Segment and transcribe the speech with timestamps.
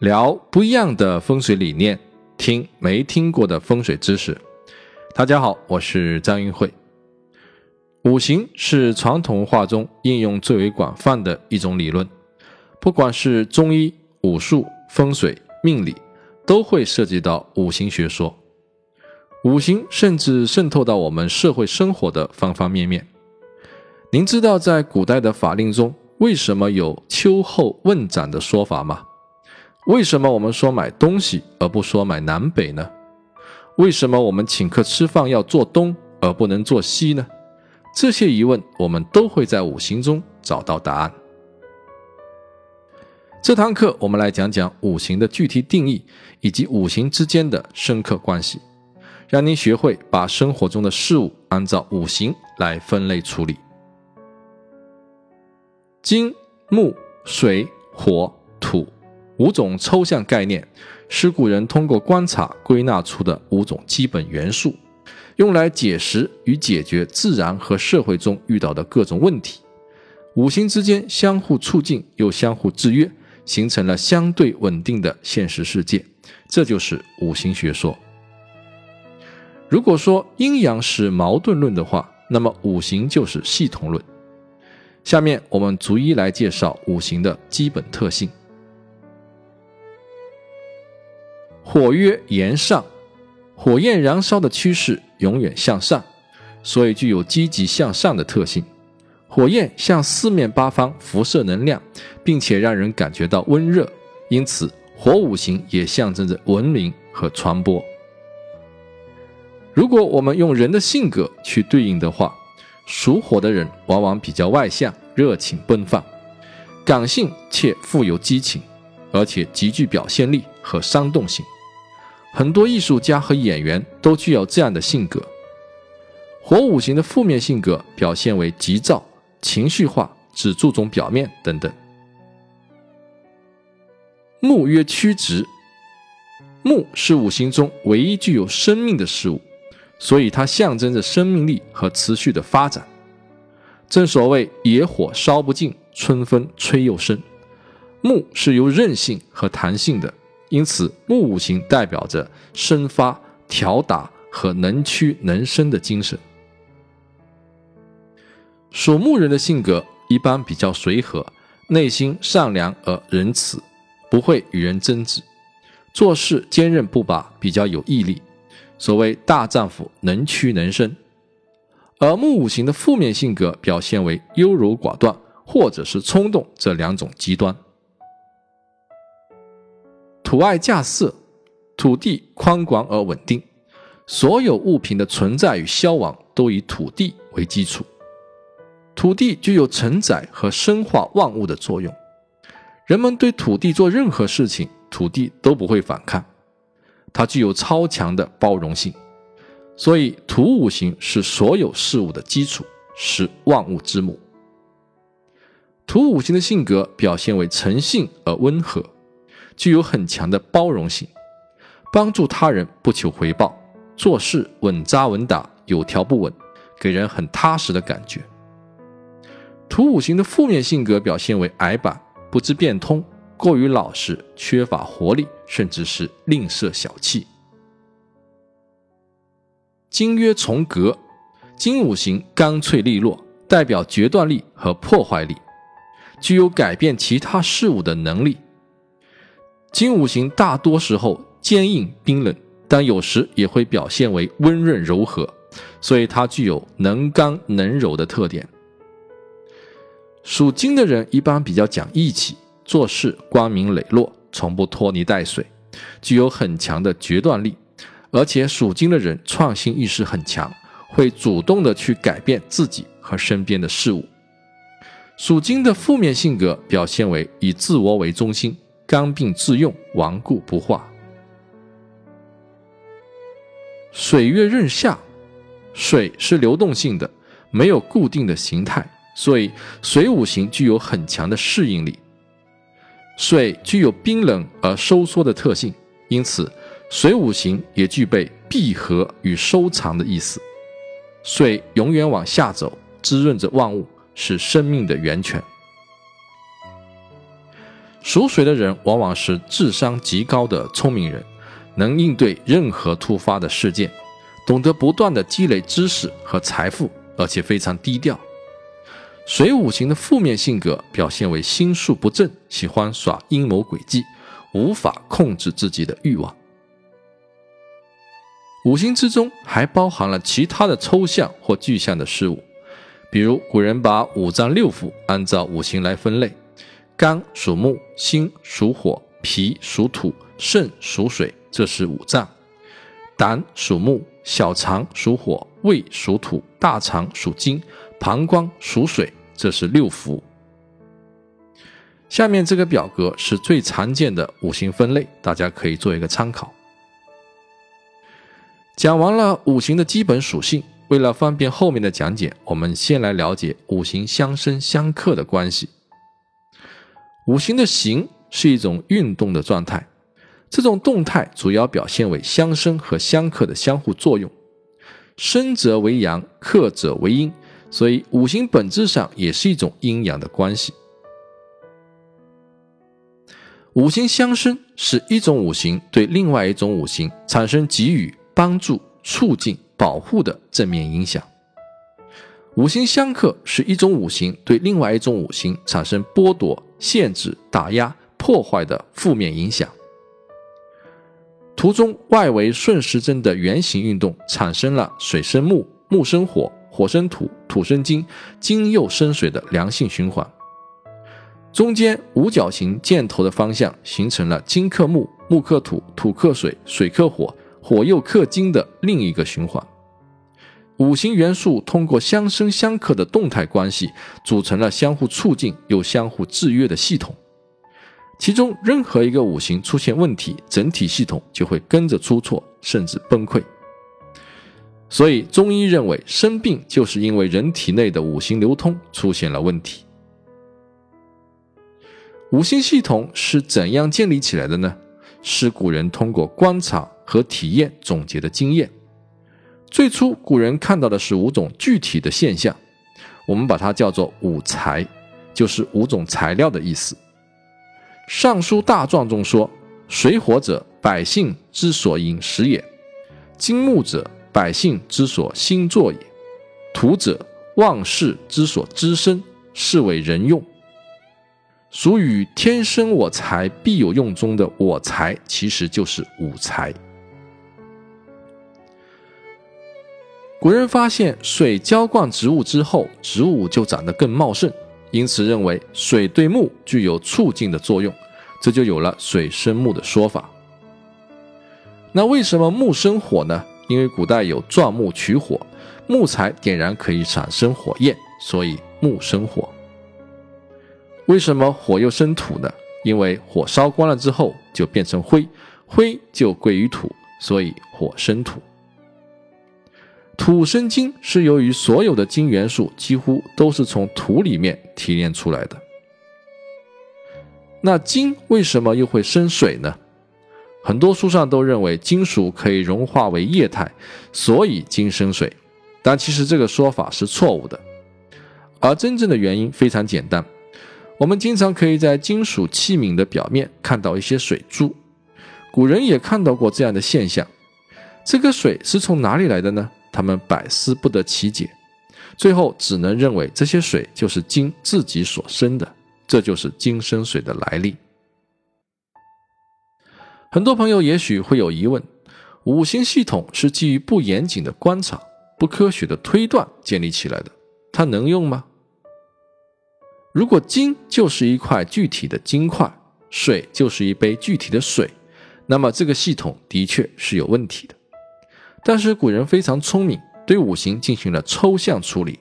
[0.00, 1.98] 聊不一样的风水理念，
[2.38, 4.34] 听没听过的风水知识。
[5.14, 6.72] 大家好，我是张云慧。
[8.04, 12.08] 五行是传统文化中应用最为广泛的一种理论，
[12.80, 13.92] 不管是中医、
[14.22, 15.94] 武术、风水、命理，
[16.46, 18.34] 都会涉及到五行学说。
[19.44, 23.06] 五行甚至渗透到我们社会生活的方方面面。
[24.10, 29.04] 您知道在古代的法令中为什么有秋后问斩的说法吗？
[29.90, 32.88] 为什么我们说买东西而不说买南北呢？
[33.76, 37.26] 为什么我们请客吃饭要做东而不能做西呢？
[37.92, 41.12] 这些疑问我们都会在五行中找到答案。
[43.42, 46.04] 这堂课我们来讲讲五行的具体定义
[46.40, 48.60] 以及五行之间的深刻关系。
[49.28, 53.56] 让您学会把生活中的事物按照五行来分类处理。
[56.00, 56.32] 金、
[56.68, 56.94] 木、
[57.24, 58.32] 水、火、
[59.40, 60.62] 五种抽象概念，
[61.08, 64.76] 是古人通过观察归纳出的五种基本元素，
[65.36, 69.60] 用来解释与解决自然和社会中遇到的各种问题。
[70.34, 73.10] 五行之间相互促进又相互制约，
[73.46, 76.04] 形成了相对稳定的现实世界。
[76.46, 77.96] 这就是五行学说。
[79.70, 84.04] 如果说阴阳是矛盾论的话，那么五行就是系统论。
[85.02, 88.28] 下面我们逐一来介绍五行的基本特性。
[91.72, 92.84] 火曰炎上，
[93.54, 96.02] 火焰燃烧的趋势永远向上，
[96.64, 98.64] 所以具有积极向上的特性。
[99.28, 101.80] 火焰向四面八方辐射能量，
[102.24, 103.88] 并且让人感觉到温热，
[104.30, 107.80] 因此火五行也象征着文明和传播。
[109.72, 112.34] 如果我们用人的性格去对应的话，
[112.84, 116.04] 属火的人往往比较外向、热情奔放、
[116.84, 118.60] 感性且富有激情，
[119.12, 121.46] 而且极具表现力和煽动性。
[122.32, 125.22] 很多艺术家和演员都具有这样的性格。
[126.42, 129.04] 火五行的负面性格表现为急躁、
[129.42, 131.72] 情绪化、只注重表面等等。
[134.40, 135.46] 木曰曲直，
[136.62, 139.40] 木是五行中唯一具有生命的事物。
[140.02, 142.82] 所以它象征着生命力和持续的发展。
[143.86, 147.20] 正所谓“野火烧不尽，春风吹又生”。
[148.00, 150.14] 木是由韧性和弹性的，
[150.50, 153.18] 因此木五行代表着生发、
[153.48, 156.18] 调达和能屈能伸的精神。
[158.70, 161.24] 属木人的性格一般比较随和，
[161.68, 163.60] 内心善良而仁慈，
[164.10, 165.22] 不会与人争执，
[165.92, 168.20] 做事坚韧不拔，比较有毅力。
[168.78, 170.96] 所谓大丈夫能屈能伸，
[171.98, 177.54] 而木五行的负面性格表现为优柔寡断或者是冲动这两种极端。
[180.30, 181.12] 土爱稼穑，
[181.76, 183.42] 土地宽广而稳定，
[184.06, 187.84] 所有物品的存在与消亡都以土地为基础。
[188.94, 191.92] 土地具有承载和生化万物的作用，
[192.86, 196.24] 人们对土地做任何事情，土地都不会反抗。
[197.12, 198.94] 它具有超强的包容性，
[199.74, 202.64] 所以土五行是所有事物的基础，
[202.94, 204.16] 是万物之母。
[205.88, 208.80] 土五行的性格表现为诚信而温和，
[209.60, 211.06] 具有很强的包容性，
[211.92, 213.54] 帮助他人不求回报，
[213.94, 216.32] 做事稳扎稳打，有条不紊，
[216.80, 218.22] 给人很踏实的感觉。
[219.68, 222.00] 土五行的负面性格表现为矮板，
[222.30, 223.04] 不知变通。
[223.36, 227.26] 过于老实，缺乏活力，甚至是吝啬小气。
[229.90, 230.96] 金曰从革，
[231.54, 235.36] 金五行干脆利落，代表决断力和破坏力，
[236.18, 238.38] 具有改变其他事物的能力。
[239.72, 242.34] 金五行大多时候坚硬冰冷，
[242.68, 245.28] 但有时也会表现为温润柔和，
[245.80, 248.46] 所以它具有能刚能柔的特点。
[250.22, 252.36] 属金的人一般比较讲义气。
[252.62, 255.44] 做事光明磊落，从不拖泥带水，
[256.00, 257.56] 具有很强的决断力，
[258.12, 260.48] 而且属金的人创新意识很强，
[260.88, 264.06] 会主动的去改变自己和身边的事物。
[265.16, 268.56] 属金的负面性格表现为以自我为中心，
[268.90, 270.84] 刚愎自用，顽固不化。
[273.92, 274.98] 水月任下，
[275.72, 277.08] 水是流动性的，
[277.52, 278.84] 没有固定的形态，
[279.14, 281.96] 所以水五行具有很强的适应力。
[283.16, 285.72] 水具有冰冷而收缩的特性，
[286.08, 286.50] 因此
[286.90, 290.42] 水五行也具备闭合与收藏的意思。
[291.22, 293.86] 水永远往下走，滋润着万物，
[294.16, 295.40] 是生命的源泉。
[298.02, 301.24] 属水的人往往是智商极高的聪明人，
[301.74, 303.90] 能应对任何突发的事件，
[304.46, 308.18] 懂得不断的积累知识和财富，而且非常低调。
[309.26, 314.02] 水五行的负面性格表现为心术不正，喜欢耍阴谋诡计，
[314.54, 316.34] 无法控制自己的欲望。
[318.64, 322.42] 五行之中还包含了其他的抽象或具象的事物，
[323.12, 326.32] 比如古人把五脏六腑按照五行来分类。
[327.00, 332.28] 肝属木，心属火，脾属土，肾属水，这是五脏。
[333.16, 337.58] 胆属木，小肠属火，胃属土，大肠属金，
[337.98, 340.20] 膀胱属水，这是六腑。
[342.10, 346.52] 下面这个表格是最常见的五行分类，大家可以做一个参考。
[348.76, 355.70] 讲完了五行的基本属性，为了方便后面的讲解，我们先来了解五行相生相克的关系。
[357.26, 359.86] 五行的行是一种运动的状态，
[360.48, 364.30] 这种动态主要表现为相生和相克的相互作用。
[365.16, 367.30] 生则为阳，克则为阴，
[367.70, 370.72] 所以五行本质上也是一种阴阳的关系。
[373.74, 381.22] 五行相生是一种五行对另外一种五行产生给予、帮助、促进、保护的正面影响。
[382.56, 389.68] 五行相克是一种五行对另外一种五行产生剥夺、限制、打压、破坏的负面影响。
[391.54, 398.04] 图中外围顺时针的圆形运动产生了水生木、木生火、火生土、土生金、
[398.40, 400.26] 金又生水的良性循环。
[401.52, 409.62] 中间五角形箭头的方向形成了金克木、木克土、土克水、水克火、火又克金的另一个循环。
[410.80, 413.90] 五行元素通过相生相克的动态关系，
[414.24, 417.14] 组成了相互促进又相互制约的系统。
[418.18, 423.42] 其中任何一个五行出现问题，整体系统就会跟着出错，甚至崩溃。
[424.88, 429.84] 所以中医认为，生病就是因为人体内的五行流通出现了问题。
[432.32, 434.74] 五行系统是怎样建立起来的呢？
[435.20, 438.70] 是古人通过观察和体验总结的经验。
[439.70, 442.54] 最初，古人看到的是五种具体的现象，
[443.26, 444.84] 我们把它叫做五材，
[445.32, 446.94] 就是五种材料的意思。
[448.08, 449.48] 《尚书大状》中说
[449.88, 452.60] ：“水火者，百姓之所饮食也；
[453.38, 455.98] 金木者，百姓之所兴作也；
[456.74, 457.24] 土者，
[457.54, 459.22] 万事之所滋生，
[459.54, 460.42] 是为人用。”
[461.70, 466.74] 属于“天生我材必有用”中的“我材”，其实就是五材。
[470.40, 474.50] 古人发现水浇灌植物之后，植物就长得更茂盛，
[474.90, 477.92] 因此认为水对木具有促进的作用，
[478.40, 480.30] 这就有了水生木的说法。
[481.92, 483.44] 那为什么木生火呢？
[483.68, 485.38] 因为古代有钻木取火，
[485.86, 489.46] 木材点燃可以产生火焰，所以木生火。
[491.04, 492.50] 为什么火又生土呢？
[492.82, 495.28] 因为火烧光了之后就变成灰，
[495.66, 496.90] 灰就归于土，
[497.20, 498.40] 所以火生土。
[500.20, 505.56] 土生金是由于所有的金元素几乎都是从土里面提炼出来的。
[507.62, 509.74] 那金为什么又会生水呢？
[510.62, 513.72] 很多书上都认为金属可以融化为液态，
[514.12, 515.32] 所以金生水。
[515.80, 517.58] 但其实这个说法是错误的。
[518.58, 520.22] 而真正的原因非常简单，
[520.98, 524.76] 我们经常可以在金属器皿的表面看到一些水珠。
[525.50, 527.26] 古人也看到过这样的现象。
[528.04, 529.70] 这个水是从哪里来的呢？
[529.92, 531.50] 他们百思不得其解，
[532.16, 535.74] 最后只能认为这些水就是金自己所生的，
[536.06, 537.76] 这就是金生水的来历。
[540.30, 541.82] 很多朋友也许会有疑问：
[542.44, 545.00] 五行系统是基于不严谨的观察、
[545.38, 547.30] 不科学的推断建立起来的，
[547.72, 548.44] 它能用吗？
[550.12, 552.72] 如果金就是一块具体的金块，
[553.10, 554.88] 水就是一杯具体的水，
[555.46, 557.74] 那么这个系统的确是有问题的。
[558.64, 562.18] 但是古人非常聪明，对五行进行了抽象处理。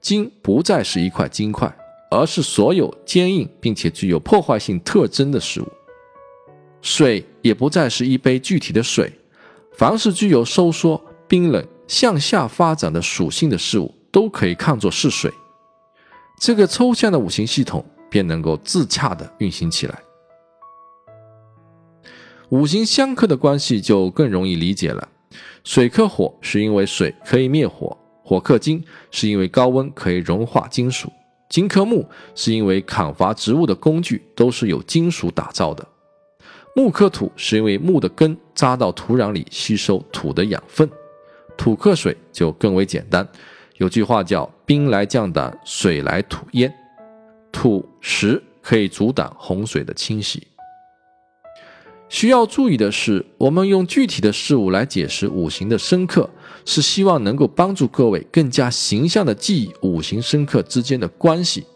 [0.00, 1.76] 金不再是一块金块，
[2.10, 5.68] 而是所有坚硬并且具有破坏性特征的事物。
[6.80, 9.12] 水也不再是一杯具体的水，
[9.72, 15.32] 凡是具有收缩、冰冷、向下发展的属性的事物，都可以看作是水。
[16.40, 19.98] 这个抽象的五行系统便能够自洽地运行起来。
[22.50, 25.08] 五行相克的关系就更容易理解了。
[25.68, 27.94] 水克火是因为水可以灭火，
[28.24, 31.12] 火克金是因为高温可以融化金属。
[31.50, 35.86] 金克木是因为砍伐植物的工具都是由金属打造的。
[36.74, 40.88] 木克土是因为木的根扎到土壤里吸收土的养分。
[41.58, 43.28] 土克水就更为简单，
[43.76, 46.72] 有句话叫“兵来将挡，水来土淹”。
[47.52, 50.47] 土石可以阻挡洪水的侵袭。
[52.08, 56.28] 需要注意的是，我们用具体的事物来解释五行的深刻，
[56.64, 61.66] 是希望能够帮助各位更加形象的记忆五行深刻之间的关系。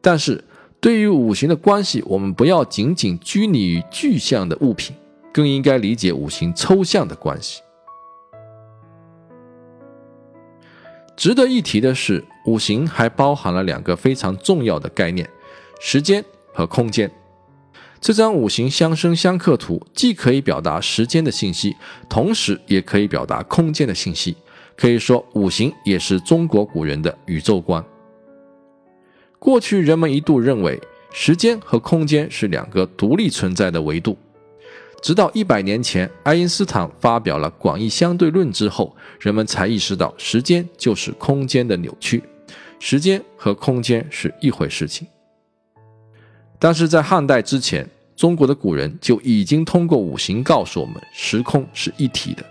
[0.00, 0.42] 但是，
[0.80, 4.96] 对于五行的关系，我们不要仅仅拘泥于具象的物品，
[5.32, 7.60] 更应该理解五行抽象的关系。
[11.14, 15.28] 值得一提的是，五行还包含了两个非常重要的概念：
[15.78, 17.10] 时间和空间。
[18.00, 21.76] 这张五行相生相克图既可以表达时间的信息，
[22.08, 24.36] 同时也可以表达空间的信息。
[24.76, 27.84] 可以说，五行也是中国古人的宇宙观。
[29.40, 30.80] 过去人们一度认为
[31.12, 34.16] 时间和空间是两个独立存在的维度，
[35.02, 42.22] 直到一百年前爱因斯坦发表了广义相对论之后，人们才意识到时间就是空间的扭曲，
[42.78, 45.08] 时间和空间是一回事情。
[46.58, 52.44] 但是在汉代之前，中国的古人就已经通过五行告诉我们，时空是一体的。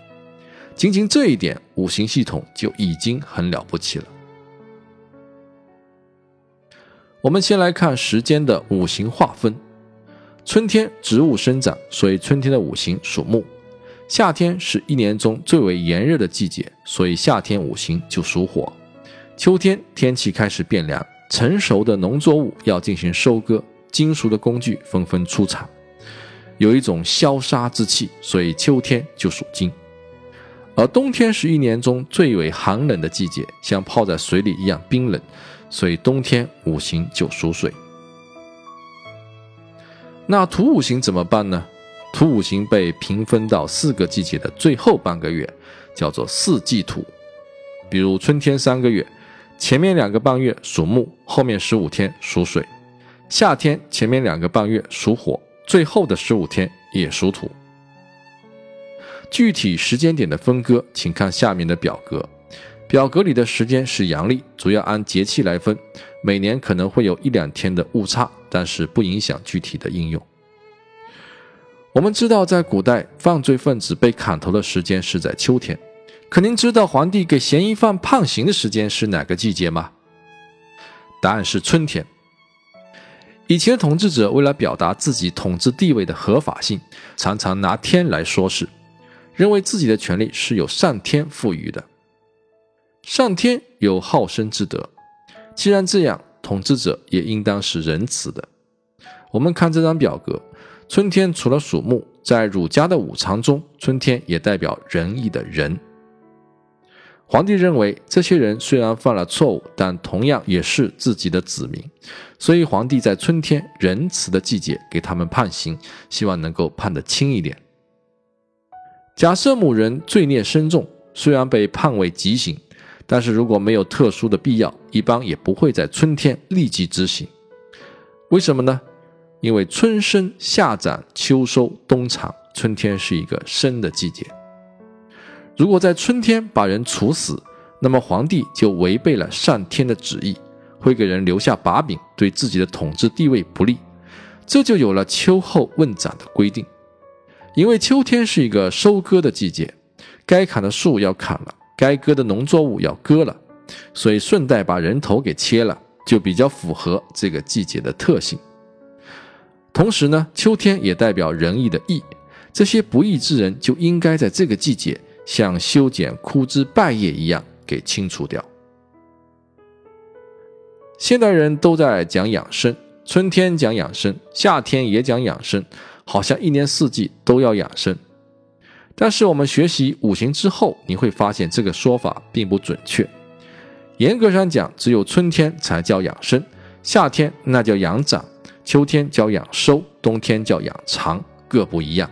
[0.74, 4.04] 仅仅这一点，五行系统就已经很了不起了。
[7.20, 9.54] 我们先来看时间的五行划分：
[10.44, 13.42] 春天植物生长，所以春天的五行属木；
[14.08, 18.72] 夏天是一年中最为炎热的季节，所以夏天五行就属火；
[19.36, 23.62] 秋天天气开始变凉，成熟的农作物要进行收割。
[23.90, 25.68] 金属的工具纷纷出产，
[26.58, 29.70] 有一种消杀之气，所以秋天就属金。
[30.74, 35.20] 而冬天是一年中最为寒冷的季节，像泡在水里一样冰冷，
[35.68, 37.72] 所以冬天五行就属水。
[40.26, 41.66] 那土五行怎么办呢？
[42.12, 45.48] 土五行被平分到四个季节的最后半个月，
[45.94, 47.04] 叫做四季土。
[47.90, 49.06] 比如春天三个月，
[49.58, 52.64] 前面两个半月属木，后面十五天属水。
[53.28, 57.50] 夏天前面两个半月属火，最后的十五天也属土。
[59.30, 62.26] 具体时间点的分割，请看下面的表格。
[62.88, 65.76] 表格里的时间是阳历，主要按节气来分，
[66.22, 70.20] 每年可能会有一两天的误差，但是不影响具体的应用。
[71.92, 75.78] 我们知道，在古代，犯罪分子被砍头的时间是在秋天。
[76.30, 79.90] 可您知道皇帝给嫌疑犯判刑的时间是哪个季节吗？
[81.20, 82.06] 答案是春天。
[83.48, 86.78] 以前的统治者为了表达自己统治地位的合法性，
[87.16, 88.68] 常常拿天来说事，
[89.34, 91.82] 认为自己的权利是由上天赋予的。
[93.02, 94.90] 上天有好生之德，
[95.54, 98.46] 既然这样，统治者也应当是仁慈的。
[99.30, 100.38] 我们看这张表格，
[100.86, 105.78] 春天除了属木，在儒家的五常中，春天也代表仁义的仁。
[107.30, 111.84] 皇帝认为，这些人虽然犯了错误，但同样也是自己的子民，
[112.38, 117.54] 所以皇帝在春天仁慈的季节给他们判刑，希望能够判得轻一点。
[119.14, 122.58] 假设某人罪孽深重，虽然被判为极刑，
[123.06, 127.28] 但是如果没有特殊的必要，一般也不会在春天立即执行。
[128.30, 128.80] 为什么呢？
[129.42, 134.26] 因为春生夏长秋收冬藏，春天是一个生的季节。
[135.58, 137.42] 如果在春天把人处死，
[137.80, 140.36] 那么皇帝就违背了上天的旨意，
[140.78, 143.76] 会给人留下把柄，对自己的统治地位不利。
[144.46, 146.64] 这就有了秋后问斩的规定。
[147.56, 149.74] 因为秋天是一个收割的季节，
[150.24, 153.36] 该砍的树要砍了，该割的农作物要割了，
[153.92, 158.38] 所以顺带把人头给切了，就比较符合这个季节的特性。
[159.72, 162.00] 同时呢，秋天也代表仁义的义，
[162.52, 164.96] 这些不义之人就应该在这个季节。
[165.28, 168.42] 像修剪枯枝败叶一样给清除掉。
[170.98, 175.62] 现代人都在讲养生，春天讲养生，夏天也讲养生，
[176.06, 177.94] 好像一年四季都要养生。
[178.94, 183.06] 但是我们学习五行之后，你会发现这个说法并不准确。
[183.98, 186.42] 严格上讲，只有春天才叫养生，
[186.82, 188.24] 夏天那叫养长，
[188.64, 192.10] 秋天叫养收，冬天叫养藏，各不一样。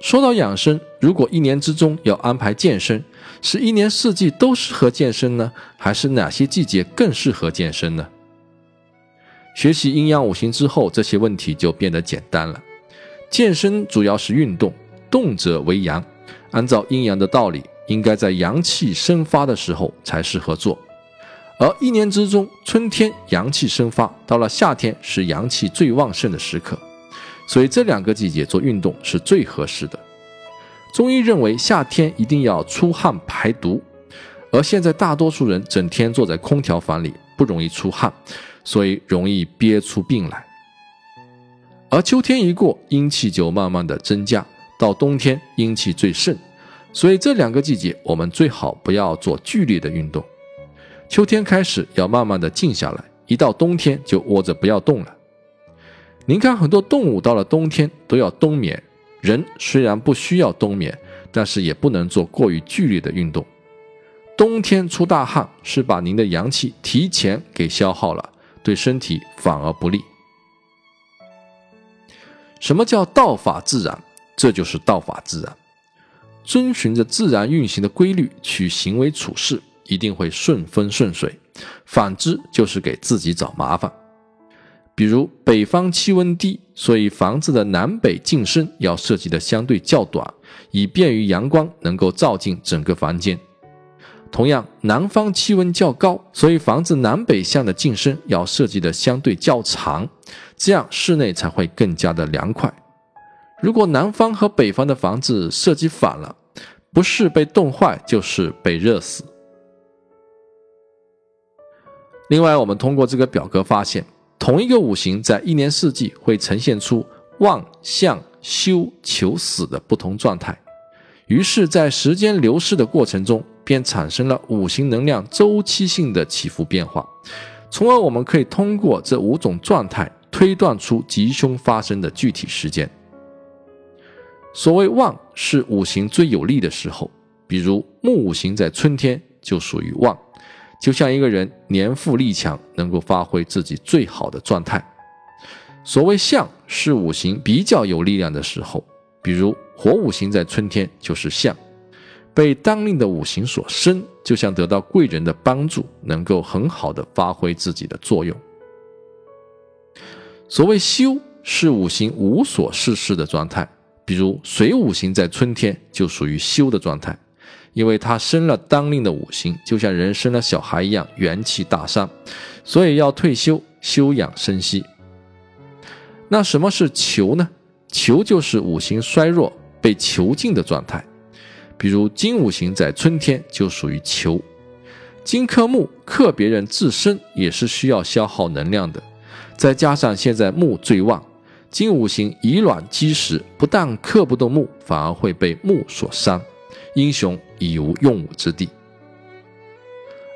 [0.00, 3.04] 说到养生，如果一年之中要安排健身，
[3.42, 8.08] 是一年四季都适合健身呢，还是哪些季节更适合健身呢？
[9.54, 12.60] 学习阴阳五行之后，这些问题就变得简单了。
[13.28, 14.72] 健身主要是运动，
[15.10, 16.02] 动者为阳，
[16.52, 20.78] 按照阴阳的道理，应该在阳气生发的时候才适合做，
[21.58, 26.78] 而一年之中，春天阳气生发，到了夏天是阳气最旺盛的时刻，
[27.50, 29.98] 所以这两个季节做运动是最合适的。
[30.94, 33.82] 中医认为夏天一定要出汗排毒，
[34.52, 38.12] 而现在大多数人整天坐在空调房里，不容易出汗，
[38.62, 40.46] 所以容易憋出病来。
[41.88, 44.46] 而秋天一过，阴气就慢慢的增加，
[44.78, 46.36] 到冬天阴气最盛，
[46.92, 50.24] 所以这两个季节我们最好不要做剧烈的运动。
[51.08, 55.16] 秋天开始要慢慢的静下来，一到冬天就窝着不要动了。
[56.26, 58.80] 您看，很多动物到了冬天都要冬眠，
[59.20, 60.96] 人虽然不需要冬眠，
[61.32, 63.44] 但是也不能做过于剧烈的运动。
[64.36, 70.00] 冬天出大汗是把您的阳气提前给消耗了，对身体反而不利。
[72.60, 74.02] 什么叫道法自然？
[74.36, 75.56] 这就是道法自然，
[76.44, 79.60] 遵循着自然运行的规律去行为处事。
[79.86, 81.36] 一定会顺风顺水，
[81.84, 83.92] 反之就是给自己找麻烦。
[84.94, 90.34] 比如北方气温低，所以房子的南北进深要设计的相对较短，
[90.70, 93.38] 以便于阳光能够照进整个房间。
[94.30, 100.08] 同样，南方气温较高，所以房子南北向的进深要设计的相对较长，
[100.56, 102.72] 这样室内才会更加的凉快。
[103.60, 106.36] 如果南方和北方的房子设计反了，
[106.92, 109.24] 不是被冻坏，就是被热死。
[112.28, 114.04] 另外，我们通过这个表格发现，
[114.40, 117.06] 同一个五行在一年四季会呈现出
[117.40, 120.58] 旺、相、休、求、死的不同状态。
[121.26, 127.06] 于是，在时间流逝的过程中，便产生了五行能量周期性的起伏变化，
[127.70, 132.90] 从而我们可以通过这五种状态推断出吉凶发生的具体时间。
[134.54, 137.08] 所谓旺，是五行最有利的时候，
[137.46, 140.18] 比如木五行在春天就属于旺。
[140.80, 144.82] 就像一个人年富力强，能够发挥自己最好的状态。
[145.84, 148.82] 所谓相，是五行比较有力量的时候，
[149.22, 151.54] 比如火五行在春天就是相，
[152.32, 158.34] 被当令的五行所生，就像得到贵人的帮助，能够很好的发挥自己的作用。
[160.48, 163.68] 所谓休，是五行无所事事的状态，
[164.04, 167.18] 比如水五行在春天就属于休的状态。
[167.72, 172.08] 因为他生了当令的五行，就像人生了小孩一样，元气大伤，
[172.64, 174.84] 所以要退休休养生息。
[176.28, 177.48] 那什么是囚呢？
[177.88, 181.04] 囚就是五行衰弱被囚禁的状态。
[181.76, 184.40] 比如金五行在春天就属于囚，
[185.24, 189.02] 金克木，克别人自身也是需要消耗能量的。
[189.56, 191.24] 再加上现在木最旺，
[191.70, 196.40] 金五行以卵击石，不但克不动木，反而会被木所伤。
[196.94, 198.68] 英雄已无用武之地，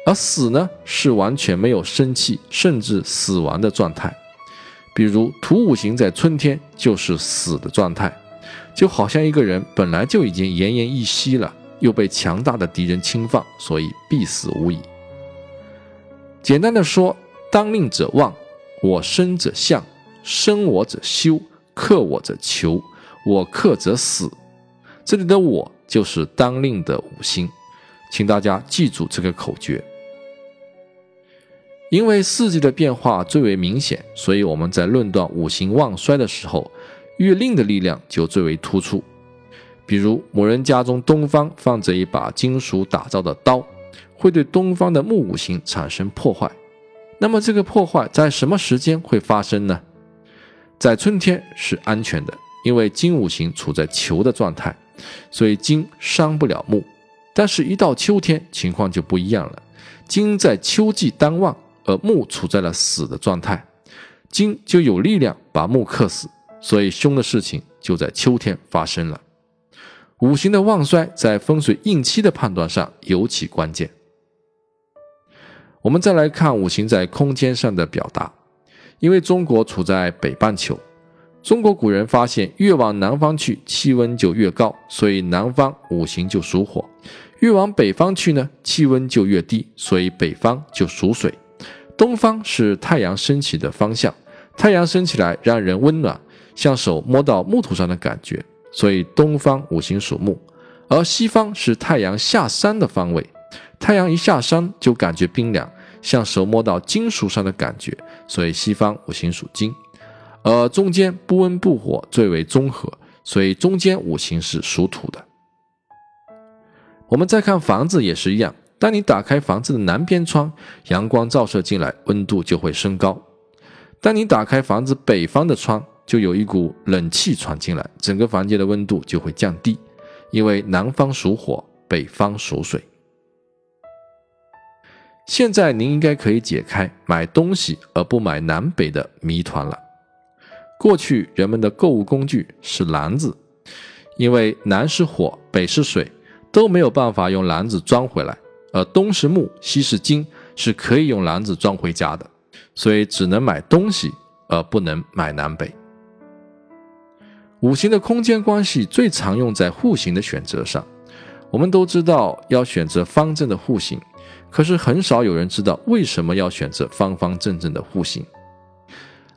[0.07, 4.15] 而死呢，是完全没有生气，甚至死亡的状态。
[4.95, 8.17] 比如土五行在春天就是死的状态，
[8.77, 14.79] 就好像一个人本来就已经奄奄一息了，又被强大的敌人侵犯，所以必死无疑。
[16.43, 17.17] 简单的说，
[17.51, 18.33] 当令者旺，
[18.83, 19.83] 我生者相，
[20.23, 21.41] 生我者休，
[21.73, 22.81] 克我者求，
[23.27, 24.31] 我克者死。
[25.05, 25.74] 这里的我。
[25.87, 27.49] 就是当令的五星，
[28.11, 29.83] 请大家记住这个口诀。
[31.91, 36.69] 因为四季的变化最为明显，所以我们在论断五行旺衰的时候，
[37.19, 39.03] 月令的力量就最为突出。
[39.87, 43.65] 比如某人家中东方放着一把金属打造的刀，
[44.17, 46.51] 会对东方的木五行产生破坏。
[47.19, 49.81] 那么这个破坏在什么时间会发生呢？
[50.79, 54.77] 在春天是安全的，因为金五行处在求的状态。
[55.31, 56.83] 所以金伤不了木，
[57.35, 59.63] 但是，一到秋天，情况就不一样了。
[60.07, 63.65] 金在秋季当旺，而木处在了死的状态，
[64.31, 66.29] 金就有力量把木克死，
[66.61, 69.21] 所以凶的事情就在秋天发生了。
[70.21, 73.91] 五行的旺衰在风水应期的判断上尤其关键。
[75.83, 78.33] 我们再来看五行在空间上的表达，
[79.01, 80.79] 因为中国处在北半球。
[81.45, 86.83] 中国古人发现，越往南方去，气温就越高，所以南方五行就属火；
[87.41, 91.35] 越往北方去呢，气温就越低，所以北方就属水。
[91.99, 94.13] 东方是太阳升起的方向，
[94.57, 96.19] 太阳升起来让人温暖，
[96.55, 100.33] 像手摸到木头上的感觉，所以东方五行属木；
[100.89, 103.23] 而西方是太阳下山的方位，
[103.79, 107.95] 太阳一下山就感觉冰凉，像手摸到金属上的感觉，
[108.27, 109.71] 所以西方五行属金。
[110.45, 112.93] 而中间不温不火，最为中和，
[113.25, 115.25] 所以中间五行是属土的。
[117.09, 120.53] 我们再看房子也是一样，当你打开房子的南边窗，
[120.89, 123.15] 阳光照射进来，温度就会升高；
[124.03, 129.79] 当你打开房子北方的窗，就有一股冷气闯进来，整个房间的温度就会降低，
[130.31, 132.83] 因为南方属火，北方属水。
[135.27, 139.84] 现在您应该可以解开买东西而不买南北的谜团了。
[140.79, 143.35] 过去人们的购物工具是篮子，
[144.17, 146.11] 因为南是火，北是水，
[146.53, 148.35] 都没有办法用篮子装回来；
[148.73, 152.29] 而东是木，西是金，是可以用篮子装回家的，
[152.75, 154.13] 所以只能买东西
[154.49, 155.73] 而不能买南北。
[157.61, 160.87] 五行的空间关系最常用在户型的选择上，
[161.51, 163.99] 我们都知道要选择方正的户型。
[164.51, 168.25] 可是很少有人知道为什么要选择方方正正的户型。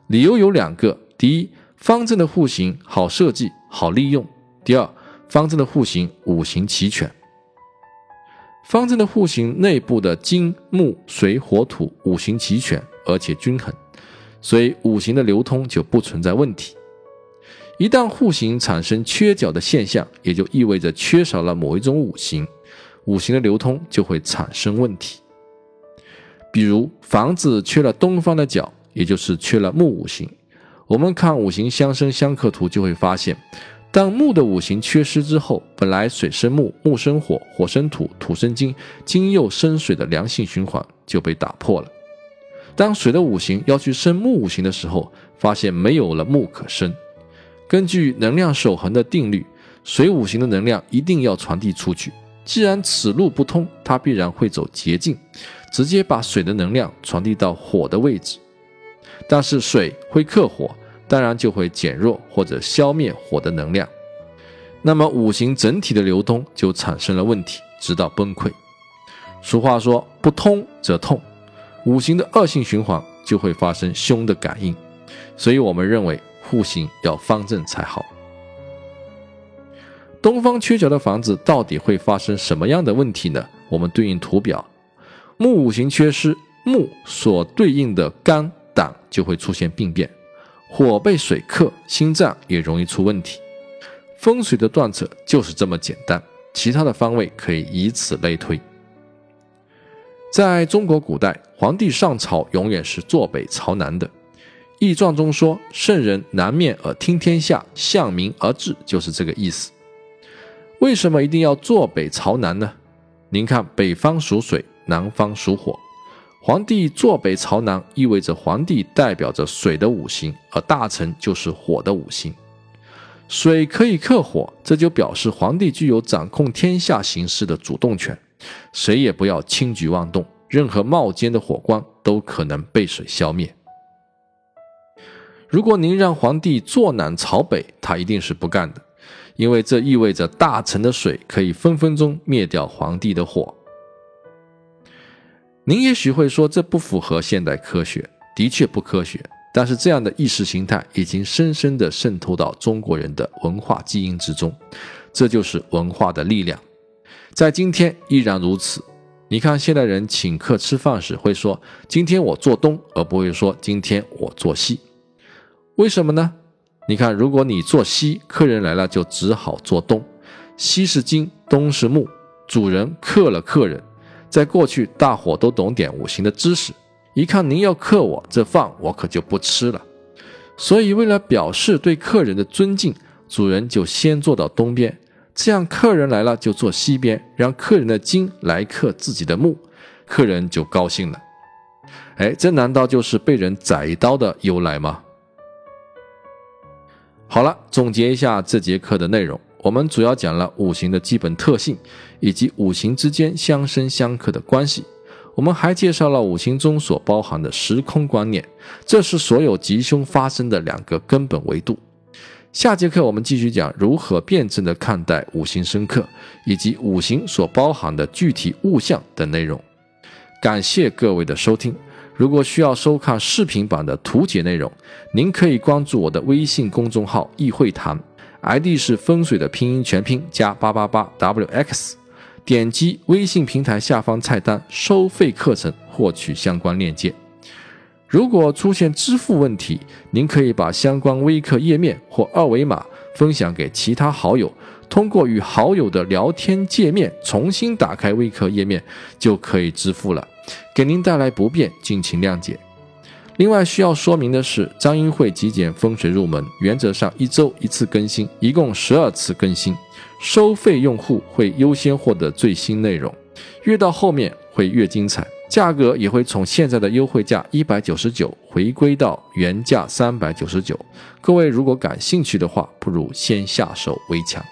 [0.08, 4.22] 理由有两个：第一，方正的户型好设计、好利用；
[4.64, 4.88] 第二，
[5.28, 7.10] 方正的户型五行齐全。
[8.64, 13.74] 方正的户型内部的金、木、水、火、土五行齐全，而且均衡，
[14.40, 16.76] 所以五行的流通就不存在问题。
[17.78, 22.46] 一旦户型产生缺角的现象，也就意味着缺少了某一种五行。
[23.06, 25.20] 五行的流通就会产生问题，
[26.52, 30.28] 比如房子缺了东方的角，也就是缺了木五行。
[30.88, 33.36] 我们看五行相生相克图就会发现，
[33.92, 38.74] 当木的五行缺失之后，本来水生木、木生火、火生土、土生金、
[39.04, 41.88] 金又生水的良性循环就被打破了。
[42.74, 46.90] 当水的五行要去生木五行的时候，发现没有了木可生。
[47.68, 49.44] 根据能量守恒的定律，
[49.84, 52.10] 水五行的能量一定要传递出去。
[52.46, 55.14] 既然此路不通，它必然会走捷径，
[55.70, 58.38] 直接把水的能量传递到火的位置。
[59.28, 60.74] 但是水会克火，
[61.08, 63.88] 当然就会减弱或者消灭火的能量。
[64.82, 68.52] 那么五行整体的流通就产生了问题，直到崩溃。
[69.42, 71.20] 俗话说不通则痛，
[71.84, 74.74] 五行的恶性循环就会发生凶的感应。
[75.36, 78.04] 所以我们认为户型要方正才好。
[80.20, 83.48] 东方缺角的房子到底会发生什么样的问题呢？
[83.68, 84.64] 我们对应图表，
[85.36, 90.10] 木五行缺失，木所对应的肝胆就会出现病变，
[90.68, 93.40] 火被水克，心脏也容易出问题。
[94.18, 98.60] 风水的断测就是这么简单，其他的方位可以以此类推。
[100.30, 104.06] 在中国古代，皇帝上朝永远是坐北朝南的，
[104.78, 109.70] 《易传》中说：“圣人南面而听天下，向民而治”，就是这个意思。
[110.80, 112.70] 为什么一定要坐北朝南呢？
[113.30, 115.78] 您看，北方属水，南方属火。
[116.40, 122.32] 皇帝坐北朝南，意味着皇帝代表着水的五行，而大臣就是火的五行。
[123.28, 128.18] 水可以克火，这就表示皇帝具有掌控天下形势的主动权，
[128.72, 133.54] 谁也不要轻举妄动，任何冒尖的火光都可能被水消灭。
[135.48, 138.80] 如果您让皇帝坐南朝北，他一定是不干的。
[139.36, 143.54] 因为这意味着大臣的水可以分分钟灭掉皇帝的火。
[145.68, 148.02] 您也许会说这不符合现代科学，
[148.34, 149.22] 的确不科学。
[149.52, 154.50] 但是这样的意识形态已经深深地渗透到中国人的文化基因之中，
[155.12, 156.58] 这就是文化的力量，
[157.34, 158.82] 在今天依然如此。
[159.28, 164.80] 你看现代人请客吃饭时会说今天我做东，而不会说今天我做西，
[165.76, 166.32] 为什么呢？
[166.88, 170.02] 你看，如果你做西，客人来了就只好做东。
[170.56, 172.08] 西是金，东是木，
[172.46, 173.82] 主人克了客人。
[174.28, 176.72] 在过去，大伙都懂点五行的知识，
[177.14, 179.82] 一看您要克我，这饭我可就不吃了。
[180.56, 182.94] 所以，为了表示对客人的尊敬，
[183.28, 184.98] 主人就先坐到东边，
[185.34, 189.56] 这样客人来了就坐西边，让客人的金来克自己的木，
[190.04, 191.18] 客人就高兴了。
[192.16, 195.00] 哎，这难道就是被人宰一刀的由来吗？
[197.28, 201.76] 好了，总结一下这节课的内容，我们主要讲了五行的基本特性，
[202.20, 204.82] 以及五行之间相生相克的关系。
[205.34, 208.42] 我们还介绍了五行中所包含的时空观念，
[208.86, 211.78] 这是所有吉凶发生的两个根本维度。
[212.50, 216.02] 下节课我们继续讲如何辩证的看待五行生克，
[216.46, 219.62] 以及五行所包含的具体物象等内容。
[220.40, 221.76] 感谢各位的收听。
[222.16, 224.72] 如果需要收看视频版的图解内容，
[225.12, 227.96] 您可以关注我的微信公众号“易会谈
[228.42, 231.94] ”，ID 是风水的拼音全拼加八八八 wx，
[232.44, 237.12] 点击微信平台下方菜单收费课程获取相关链接。
[238.06, 239.78] 如果出现支付问题，
[240.10, 242.82] 您可以把相关微课页面或二维码
[243.14, 244.50] 分享给其他好友，
[244.88, 248.82] 通过与好友的聊天界面重新打开微课页面
[249.18, 250.26] 就可以支付了，
[250.74, 252.58] 给您带来不便，敬请谅解。
[253.38, 259.72] 另外需要说明的是，张英会极简风水入门原则上一周一次更新，一共十二次更新，
[260.20, 263.14] 收费用户会优先获得最新内容，
[263.62, 270.76] 越到后面会越精彩，价格也会从现在的优惠价一百九十九回归到原价三百九十九。
[271.20, 274.44] 各位如果感兴趣的话，不如先下手为强。